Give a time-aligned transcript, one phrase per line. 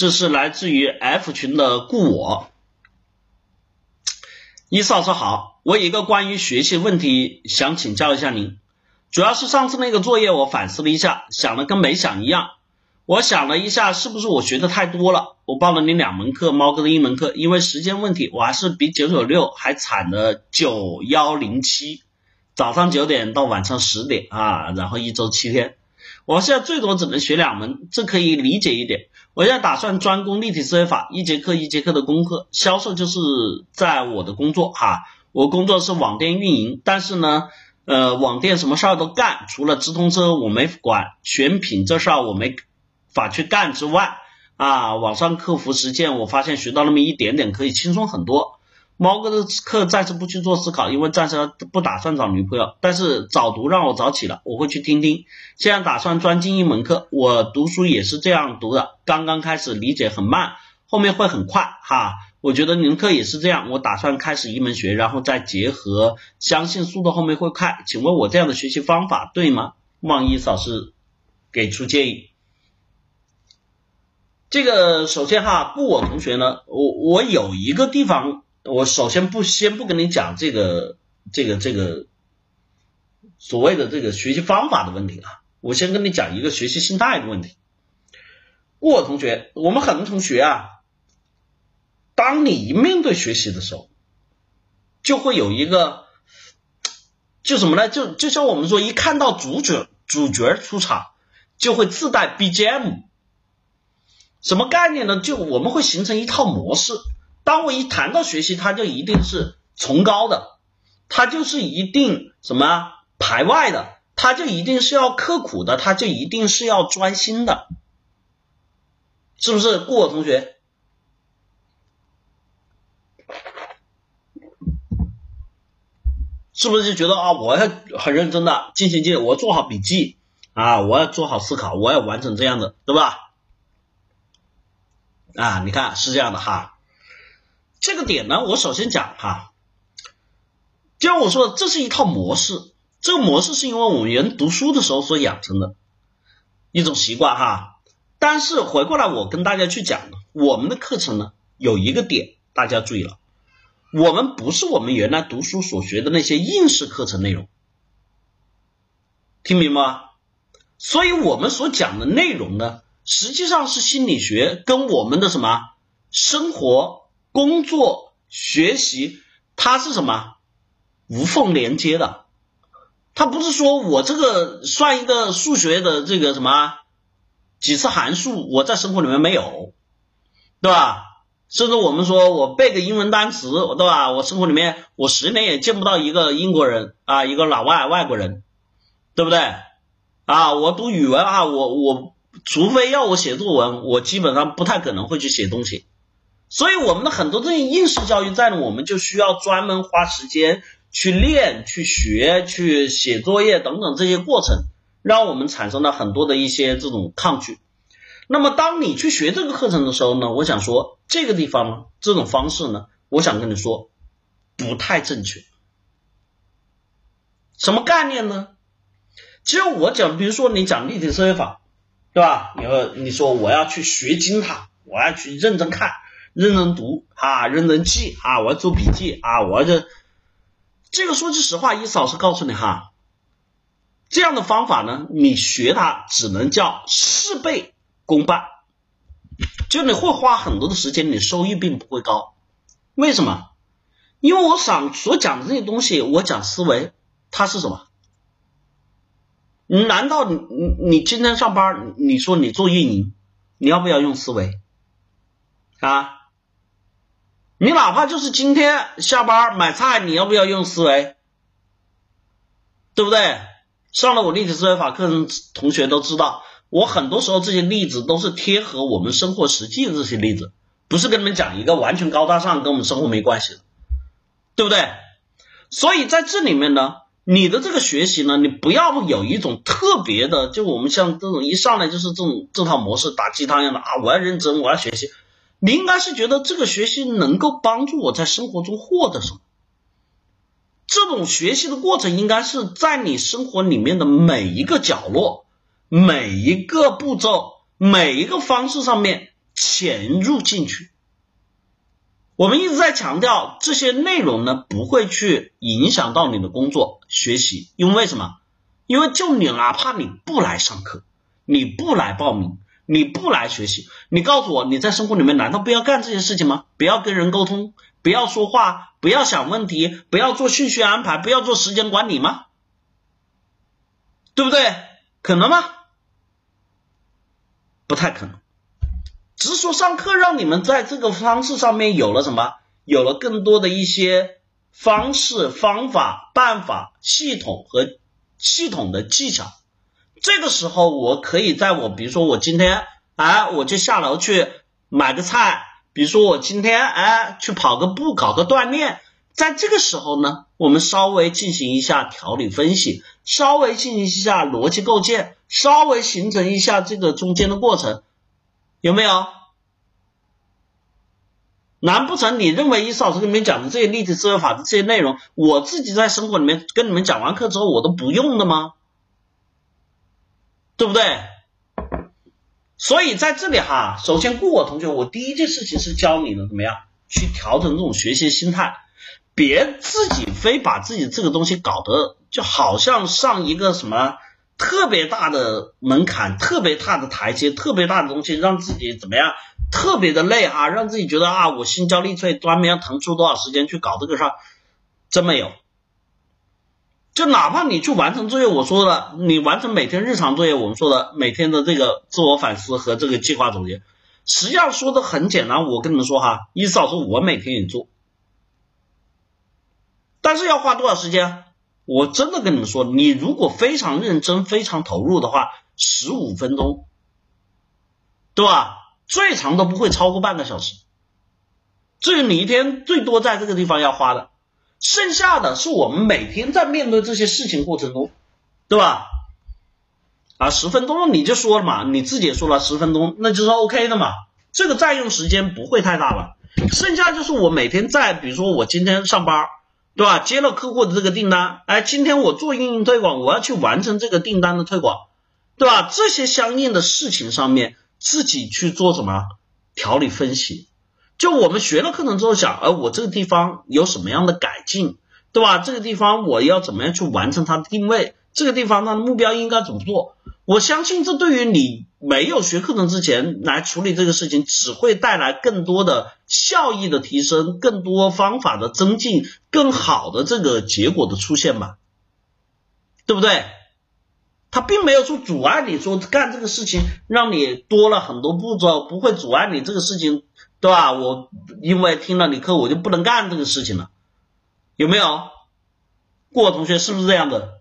[0.00, 2.48] 这是来自于 F 群的故我。
[4.70, 8.56] 伊嫂说好，我有一个关于学习问题想请教一下您，
[9.10, 12.52] 主要是上次那个作业我反思了一下，想的跟没想一样。
[13.04, 15.36] 我想了一下，是不是我学的太多了？
[15.44, 22.00] 我报了你两门课，猫哥的一门课，因为时间问题，我还是比九九六还惨的九幺零七，
[22.54, 25.76] 早上九点到晚上十点啊，然后一周七天。
[26.30, 29.08] 我现在最多只能学两门，这可以理解一点。
[29.34, 33.18] 我现在打算专攻立体思维法，一节课一节课的功课，销售就是
[33.72, 35.00] 在我的工作哈。
[35.32, 37.48] 我工作是网店运营，但是呢，
[37.84, 42.54] 呃，网店什么事儿都干，除了直通车我没管，选品这事儿我没
[43.12, 44.18] 法去干之外，
[44.56, 48.59] 啊，网上客服实践我发现学到那么一点点，可以轻松很多。
[49.02, 52.74] 猫哥的课暂时不去做思考，因为暂时不打算找女朋友。
[52.82, 55.24] 但是早读让我早起了，我会去听听。
[55.56, 60.52] 现在打算专精一门课，我读书也是这样读的，刚刚开始理解很慢，
[60.86, 62.12] 后面会很快哈。
[62.42, 67.82] 我觉得您课也是这样，我打算开始一门学，然后再结合，相信速度后面会快。
[67.86, 69.72] 请问我这样的学习方法对吗？
[70.00, 70.92] 望一老师
[71.50, 72.28] 给出建议。
[74.50, 78.42] 这个首先哈，不我同学呢，我我有一个地方。
[78.70, 80.96] 我首先不先不跟你讲这个
[81.32, 82.06] 这个这个
[83.38, 87.56] 所谓的这个学习方法的问题啊，我先跟你讲一个学习心态的问题。
[88.78, 90.68] 我同学，我们很多同学啊，
[92.14, 93.90] 当你一面对学习的时候，
[95.02, 96.04] 就会有一个
[97.42, 97.88] 就什么呢？
[97.88, 101.08] 就就像我们说，一看到主角主角出场，
[101.58, 103.02] 就会自带 BGM，
[104.40, 105.20] 什么概念呢？
[105.20, 106.94] 就我们会形成一套模式。
[107.50, 110.60] 当我一谈到学习，它就一定是崇高的，
[111.08, 117.66] 它就是一定什么排外的，它就一定是要刻苦的，它就一定是要专心的，
[119.36, 119.80] 是不是？
[119.80, 120.58] 顾我同学，
[126.52, 127.68] 是不是就觉得啊，我要
[127.98, 130.18] 很认真的进行进，我做好笔记
[130.54, 133.32] 啊，我要做好思考，我要完成这样的，对吧？
[135.34, 136.76] 啊，你看是这样的哈。
[137.80, 139.52] 这个点呢，我首先讲哈，
[140.98, 142.60] 就像我说，这是一套模式，
[143.00, 145.74] 这个模式是因为我们人读书的时候所养成的
[146.72, 147.80] 一种习惯哈。
[148.18, 153.18] 但是回过来，我跟大家去讲，我们的课程呢，有一个点大家注意了，
[153.94, 157.48] 我们不是我们原来读书所学的那些应试课程内容，
[159.42, 160.00] 听明白吗？
[160.76, 165.62] 所以我们所讲的内容呢，实际上是心理学跟我们的什么
[166.10, 166.99] 生活。
[167.32, 169.18] 工作学习，
[169.56, 170.34] 它是什么
[171.08, 172.24] 无缝连接的？
[173.14, 176.74] 它不是说我这个算一个数学的这个什么
[177.58, 179.74] 几次函数，我在生活里面没有，
[180.62, 181.04] 对吧？
[181.48, 184.12] 甚至我们说我背个英文单词，对吧？
[184.12, 188.44] 我生活里面我十年也见不到一个英国人啊，一个老外外国人，
[189.16, 189.40] 对不对？
[190.26, 192.14] 啊，我读语文啊，我我
[192.44, 195.86] 除非要我写作文，我基本上不太可能会去写东西。
[196.50, 204.64] 所以我们的很多这些应试教育在呢，我们就需要专门花时间去练、去学、去写作业等等这些过程，
[205.00, 207.58] 让我们产生了很多的一些这种抗拒。
[208.26, 213.88] 那么当你去学这个课程的时候呢，我想说这个地方呢，这种方式呢，我想跟你说
[214.56, 215.44] 不太正确。
[217.56, 218.48] 什么概念呢？
[219.44, 221.60] 其实我讲，比如说你讲立体思维法，
[222.12, 222.54] 对吧？
[222.56, 225.92] 你说你说我要去学精它，我要去认真看。
[226.32, 229.86] 认真读啊，认真记啊，我要做笔记啊，我要这
[230.90, 232.92] 这个说句实话，伊思老师告诉你哈，
[234.08, 237.74] 这样的方法呢，你学它只能叫事倍
[238.06, 238.44] 功半，
[239.68, 242.34] 就你会花很多的时间，你收益并不会高。
[242.94, 243.50] 为什么？
[244.20, 246.92] 因为我想所讲的这些东西，我讲思维，
[247.30, 247.86] 它是什么？
[249.66, 253.14] 难道你你你今天上班，你说你做运营，
[253.58, 254.60] 你要不要用思维
[255.78, 256.19] 啊？
[257.62, 261.14] 你哪怕就是今天下班买菜，你要不要用思维？
[262.94, 263.36] 对不对？
[263.92, 270.52] 上了我立体思维法课程，同学都知道，我很多时候这些例子都是贴合我们生活实际的这些例子，
[270.88, 273.60] 不是跟你们讲一个完全高大上，跟我们生活没关系的，
[274.56, 274.88] 对不对？
[275.68, 285.10] 所以在这里面呢，你的这个学习呢，你不要有一种特别的，就我们像这种一上来就是这种这套模式打鸡汤一样的啊，我要认真，我要学习。
[285.60, 289.40] 你应该是觉得这个学习能够帮助我在生活中获得什么？
[290.86, 295.46] 这种学习的过程应该是在你生活里面的每一个角落、
[295.88, 300.90] 每一个步骤、每一个方式上面潜入进去。
[302.34, 308.38] 我们一直在强调这些内容呢，不会去影响到你的工作学习，因为什么？
[308.86, 311.04] 因为就你哪怕你不来上课，
[311.44, 312.58] 你不来报名，
[312.92, 316.64] 你不来学习，你告诉我你在生活里面难道不要干这些事情吗？
[316.76, 317.72] 不要跟人沟通，
[318.02, 322.46] 不要说话，不要想问题，不要做顺序安排，不要做时间管理吗？
[324.34, 324.74] 对不对？
[325.22, 325.64] 可能吗？
[327.86, 328.40] 不太可能。
[329.36, 332.54] 只是说上课让你们在这个方式上面有了什么？
[332.84, 334.40] 有了更多的一些
[334.72, 337.86] 方式、方法、办法、系统和
[338.36, 339.59] 系统的技巧。
[340.20, 342.84] 这个时候，我可以在我比如说我今天
[343.16, 344.46] 哎，我就下楼去
[344.88, 345.62] 买个菜，
[345.92, 349.00] 比如说我今天哎去跑个步，搞个锻炼。
[349.32, 358.02] 在这个时候呢，我们稍微进行一下条理分析，稍微进行一下逻辑构建，稍微形成一下这个中间的过程。
[358.82, 359.26] 有没有？
[361.82, 368.74] 难不成你认为伊老师跟你们讲的这些立体思维法的这些内容，我自己在生活里面跟你们讲完课之后，我都不用的吗？
[370.80, 371.04] 对不对？
[372.78, 376.74] 所以在这里哈，首先顾我同学，我第一件事情是教你的怎么样
[377.06, 378.78] 去调整这种学习心态，
[379.34, 384.14] 别自己非把自己这个东西搞得就好像上一个什么。
[384.56, 389.32] 特别大的门槛，特别大的台阶，特别大的东西，让自己怎么样？
[389.70, 394.32] 特别的累哈，让自己觉得啊，我心焦力脆，专门要腾出多少时间去搞这个事儿？
[395.10, 395.52] 真没有。
[397.20, 403.82] 就哪怕你去完成作业，我说的，你完成每天日常作业，我们说的每天的这个自我反思和这个计划总结，
[404.24, 405.66] 实际上说的很简单。
[405.66, 407.88] 我跟你们说哈，意思老师我每天也做，
[410.22, 411.44] 但是要花多少时间？
[411.84, 416.86] 我真的跟你们说，你如果非常认真、非常投入的话，十五分钟，
[418.34, 418.78] 对吧？
[419.06, 420.76] 最长都不会超过半个小时。
[421.98, 424.29] 这是你一天最多在这个地方要花的，
[424.80, 428.10] 剩下的是我们每天在面对这些事情过程中，
[428.66, 429.06] 对吧？
[430.38, 434.12] 啊，十分钟你就说了嘛，你自己也说了十分钟，那就是 OK 的嘛。
[434.50, 436.36] 这个占用时间不会太大了，
[436.72, 439.46] 剩下就是我每天在，比如说我今天上班。
[439.96, 440.20] 对吧？
[440.20, 445.08] 接了客户的这个订单，哎，今天我做运营推广，我要去完成这个订单的推广，
[445.58, 445.90] 对吧？
[445.92, 449.24] 这些相应的事情上面，自己去做什么
[449.74, 450.68] 条理分析？
[451.20, 454.96] 就我们学了课程之后想，哎，我这个地方有什么样的改进，
[455.32, 455.58] 对吧？
[455.58, 458.14] 这个地方我要怎么样去完成它的定位？
[458.32, 460.16] 这个地方它的目标应该怎么做？
[460.46, 461.86] 我相信这对于你。
[462.02, 471.76] 没有学课程之前来处理这个事情，只会带来更多的效益的提升，更多方法的增进，更好的这个结果的出现吧，
[473.04, 473.44] 对不对？
[474.50, 480.22] 他并没有说阻碍你说干这个事情，让你多了很多步骤，不会阻碍你这个事情，
[480.60, 480.92] 对吧？
[480.92, 481.30] 我
[481.62, 483.90] 因为听了你课，我就不能干这个事情了，
[484.76, 485.28] 有没有？
[486.32, 487.60] 过同学是不是这样的？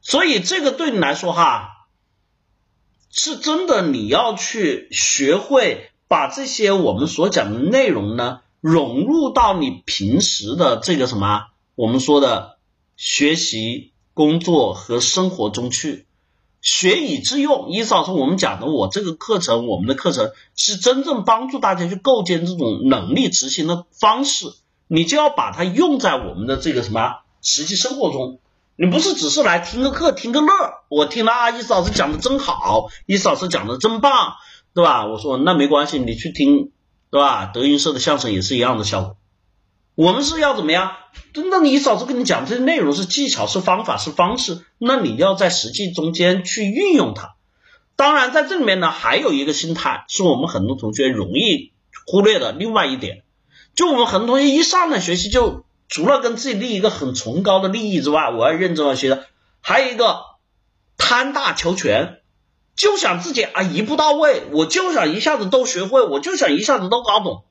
[0.00, 1.70] 所以这个对你来说哈。
[3.16, 11.46] 是真的，你要去学会把这些我们所讲的内容呢，融入到你平时的这个什么，
[11.76, 12.58] 我们说的
[12.96, 16.06] 学习、工作和生活中去，
[16.64, 17.70] 学以致用。
[17.70, 24.46] 意思是我们讲的，我这个课程，我们的课程是真正帮助大家去构建这种能力执行的方式，
[24.88, 28.40] 你就要把它用在我们的这个什么实际生活中。
[28.76, 30.48] 你不是只是来听个课听个乐，
[30.88, 34.34] 我听了啊，意思老师讲的真好，意思老师讲的真棒，
[34.74, 35.06] 对吧？
[35.06, 36.72] 我说那没关系，你去听，
[37.10, 37.44] 对吧？
[37.52, 39.16] 德云社的相声也是一样的效果。
[39.94, 40.92] 我们是要怎么样？
[41.32, 47.34] 真的，你老师跟你讲这些内容是技巧是方法是方式，那你要在实际中间去运用它。
[47.96, 51.72] 当然，在这里面呢，还有一个心态是我们很多同学容易
[52.06, 53.22] 忽略的另外一点，
[53.74, 55.64] 就我们很多同学一上来学习就。
[55.86, 59.26] 除了跟自己立一个很崇高的利益之外，我要认真的学的，
[59.60, 60.22] 还有一个
[60.96, 62.20] 贪大求全，
[62.74, 67.44] 就想自己啊一步到位，我就想一下子都学会，我就想一下子都搞懂。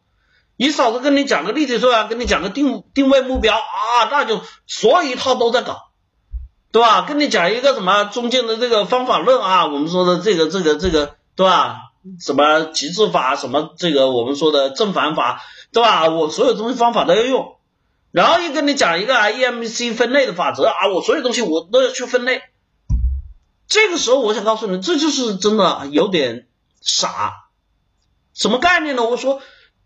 [0.56, 5.90] 你嫂子跟你讲个例子说啊，跟你讲个定定位目标啊，那就所有一套都在搞，
[6.72, 7.02] 对吧？
[7.08, 11.78] 跟你讲一个什么中间的这个方法论啊，我们说的这个这个这个，对吧？
[12.20, 15.42] 什么极致法，什么这个我们说的正反法，
[15.72, 16.10] 对吧？
[16.10, 17.56] 我所有东西方法都要用。
[18.12, 22.44] 然后又跟你讲一个 EMC 分类的法则啊，我所有东西我都要去分类。
[23.68, 26.48] 这个时候我想告诉你，这就是真的有点
[26.82, 27.34] 傻。
[28.36, 29.04] 什么概念呢？
[29.04, 29.42] 我说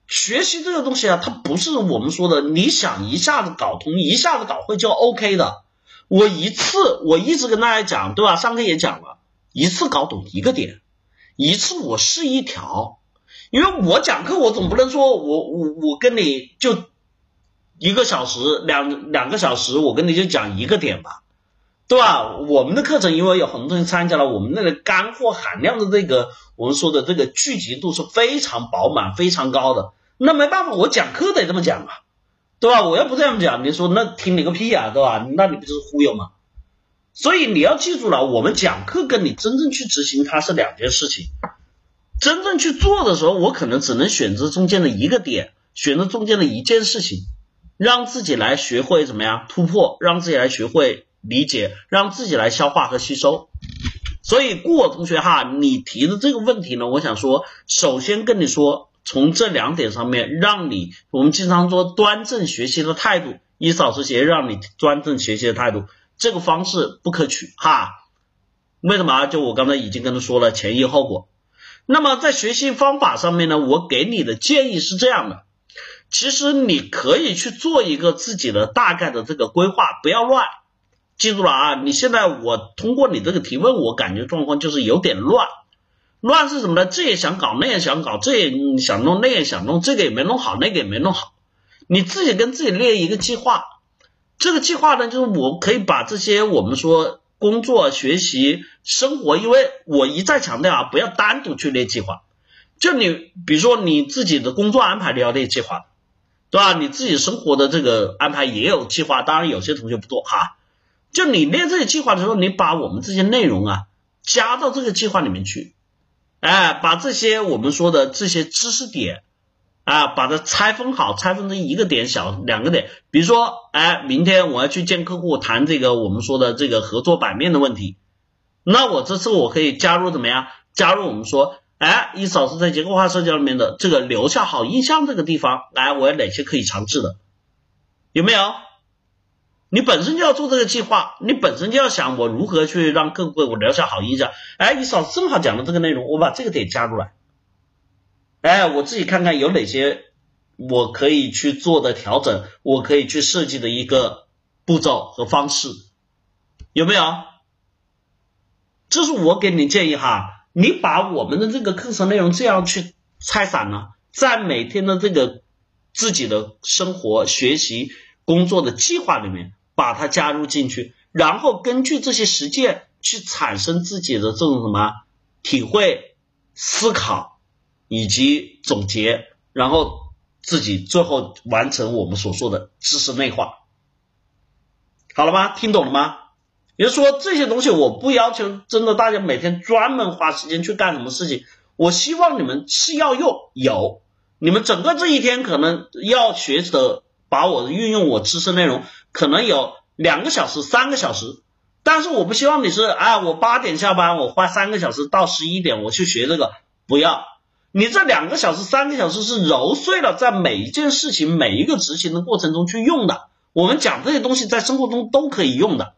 [0.07, 5.63] 学习这个东西啊，它不是我们说的你想一下子搞通、一下子搞会就 OK 的。
[6.07, 8.37] 我一次我一直跟大家讲，对吧？
[8.37, 9.17] 上课也讲了，
[9.51, 10.79] 一次搞懂一个点，
[11.35, 12.99] 一次我试一条，
[13.51, 16.85] 因为我讲课我总不能说我我我跟你就
[17.77, 21.23] 一个小时两两个小时，我跟你就讲一个点吧，
[21.89, 22.37] 对吧？
[22.37, 29.91] 我们的课程因为有很多同学参加了，我们那个干货含量的这个我们说的这个聚集度是非常饱满、非常高的。
[30.17, 31.88] 那没办法，我讲课得这么讲啊，
[32.59, 32.88] 对吧？
[32.88, 35.27] 我要不这样讲，你说那听你个屁啊，对吧？
[35.36, 36.29] 那你不就是忽悠吗？
[37.13, 41.25] 所以你要记住了，我们讲课跟你真正去执行它是两件事情。
[42.19, 47.19] 真正去做的时候，我可能只能选择中间的一个点，选择中间的一件事情，
[47.77, 53.50] 让自己来学会怎么样突破，让自己来学会理解，让自己来消化和吸收。
[54.24, 65.85] 所以，顾我同学哈，你提的这个问题呢，我想说，首先跟你说，从这两点上面，让你我们经常说端正学习的态度，伊老师协让你端正学习的态度。
[66.17, 67.87] 这个方式不可取哈，
[68.81, 69.27] 为什么？
[69.27, 71.29] 就我刚才已经跟他说了前因后果。
[71.85, 75.43] 那么在学习方法上面呢，我给你的建议是这样的：
[76.11, 80.47] 其实你可以去做一个自己的大概的这个规划，不要乱。
[81.17, 81.75] 记住了啊！
[81.75, 85.47] 你现在我通过你这个提问，我感觉状况就是有点乱。
[86.19, 86.86] 乱是什么呢？
[86.86, 91.33] 这也想搞，那也想搞，这也想弄，那也想弄，这个也没弄好，那个也没弄好。
[91.88, 93.63] 你自己跟自己列一个计划。
[94.38, 102.21] 这个计划呢，就是我可以把这些我们说工作、学习、生活，因为我一再强调啊，不要单独去列计划。
[102.79, 105.86] 就你，比如说你自己的工作安排你要列计划，
[106.51, 106.74] 对吧？
[106.74, 110.57] 你自己生活的这个安排也有计划，当然有些同学不做哈。
[111.12, 113.83] 就你列这些计划的时候，你把我们这些内容啊
[114.21, 115.74] 加到这个计划里面去，
[116.39, 119.24] 哎，把这些我们说的这些知识点。
[119.84, 127.96] 啊，把它拆分好，拆分成一个点小两个点，比如说，哎，明天我要去见客户谈这个我们说的这个合作版面的问题，
[128.65, 130.48] 那我这次我可以加入怎么样？
[130.74, 137.15] 加入我们说，哎，一嫂子在结构化社交里面的这个留下好印象这个地方，来，我有哪些可以尝试的？
[138.12, 138.39] 有没有？
[139.69, 144.31] 你本身就要做这个计划，你本身就要想我如何去让客户我留下好印象。
[144.57, 147.13] 哎，你嫂子正好讲了这个内容，我把这个点加入来。
[148.41, 150.05] 哎，我自己看看有哪些
[150.55, 154.27] 我可以去做的调整，我可以去设计的一个
[154.65, 155.69] 步骤和方式，
[156.74, 157.01] 有没有？
[158.89, 165.41] 这是我给你建议哈，你把我们的这个课程内容这样去拆散了，在每天的这个
[165.93, 167.91] 自己的生活、学习、
[168.27, 174.91] 工作的计划里面把它加入进去，然后根据这些实践去产生自己的这种什么
[175.41, 176.15] 体会、
[176.53, 177.34] 思考。
[177.89, 183.60] 以及总结，然后自己最后完成我们所说的知识内化，
[185.15, 185.55] 好了吗？
[185.55, 186.17] 听懂了吗？
[186.75, 191.46] 也就是说，这些东西我不要求真的大家每天专门花时间去干什么事情，
[191.77, 194.01] 我希望你们是要用有，
[194.38, 201.25] 你们整个这一天可能要学的，把我运用我知识内容，可能有两个小时、三个小时，
[201.84, 206.53] 但是我不希望你是，哎，我八点下班，我花三个小时到十一点我去学这个，
[206.88, 207.25] 不要。
[207.72, 213.27] 你这两个小时、三个小时是揉碎了，在每一件事情、每一个执行的过程中去用的。
[213.53, 215.93] 我们讲这些东西在生活中都可以用的，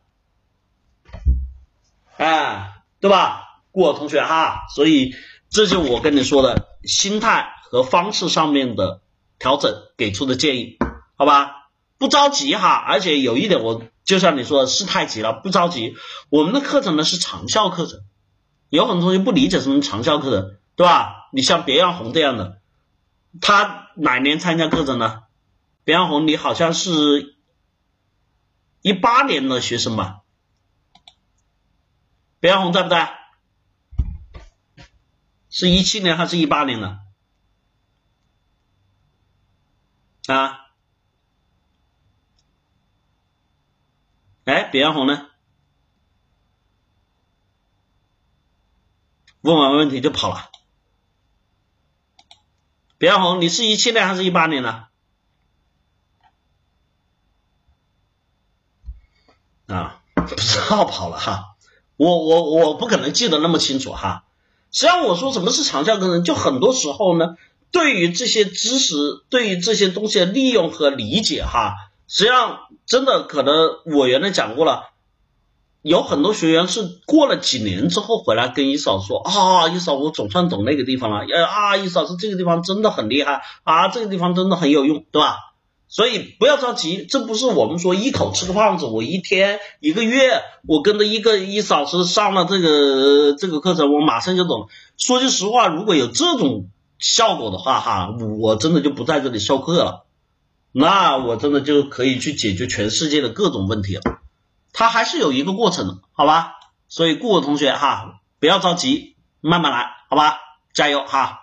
[2.18, 3.46] 哎，对吧？
[3.72, 5.14] 过同学哈，所以
[5.50, 9.02] 这就我跟你说的心态和方式上面的
[9.38, 10.78] 调整给出的建议，
[11.20, 11.70] 好吧？
[11.98, 15.98] 不着急哈，而且有一点，我就像你说的是太急了，不着急。
[16.30, 18.00] 我们的课程呢是长效课程，
[18.70, 21.30] 有很多同学不理解什么长效课程，对吧？
[21.34, 22.62] 你像别样红这样的，
[23.42, 25.24] 他哪年参加课程呢？
[25.84, 27.36] 别样红，你好像是
[28.82, 30.22] 一八年的学生吧？
[32.40, 33.20] 别样红在不在？
[35.50, 36.98] 是一七年还是一八年的？
[40.34, 40.69] 啊？
[44.50, 45.28] 哎，别样红呢？
[49.42, 50.50] 问完问题就跑了。
[52.98, 54.88] 别样红，你是一七年还是一八年呢？
[59.68, 61.56] 啊，不知道跑了哈，
[61.96, 64.26] 我我我不可能记得那么清楚哈。
[64.72, 67.36] 实际上我说什么是长效课程，就很多时候呢，
[67.70, 68.96] 对于这些知识，
[69.30, 73.54] 对于这些东西的利用和理解哈，实际上真的可能
[73.96, 74.90] 我原来讲过了。
[75.82, 85.38] 有很多学员是过了几年之后回来跟一嫂说啊，一嫂我总算懂那个地方了，呃啊，一嫂是这个地方真的很厉害啊，这个地方真的很有用，对吧？
[85.88, 94.68] 所以不要着急，这不是我们说一口吃个胖子，我一天一个月我跟着一个一老师上了这个这个课程，我马上就懂。
[94.98, 100.06] 说句实话，如果有这种效果的话，哈，我真的就不在这里授课了，
[100.72, 104.20] 那我真的就可以去解决全世界的各种问题了。
[104.72, 106.54] 它还是有一个过程的，好吧？
[106.88, 110.38] 所以顾我同学哈，不要着急，慢慢来，好吧？
[110.74, 111.39] 加油哈！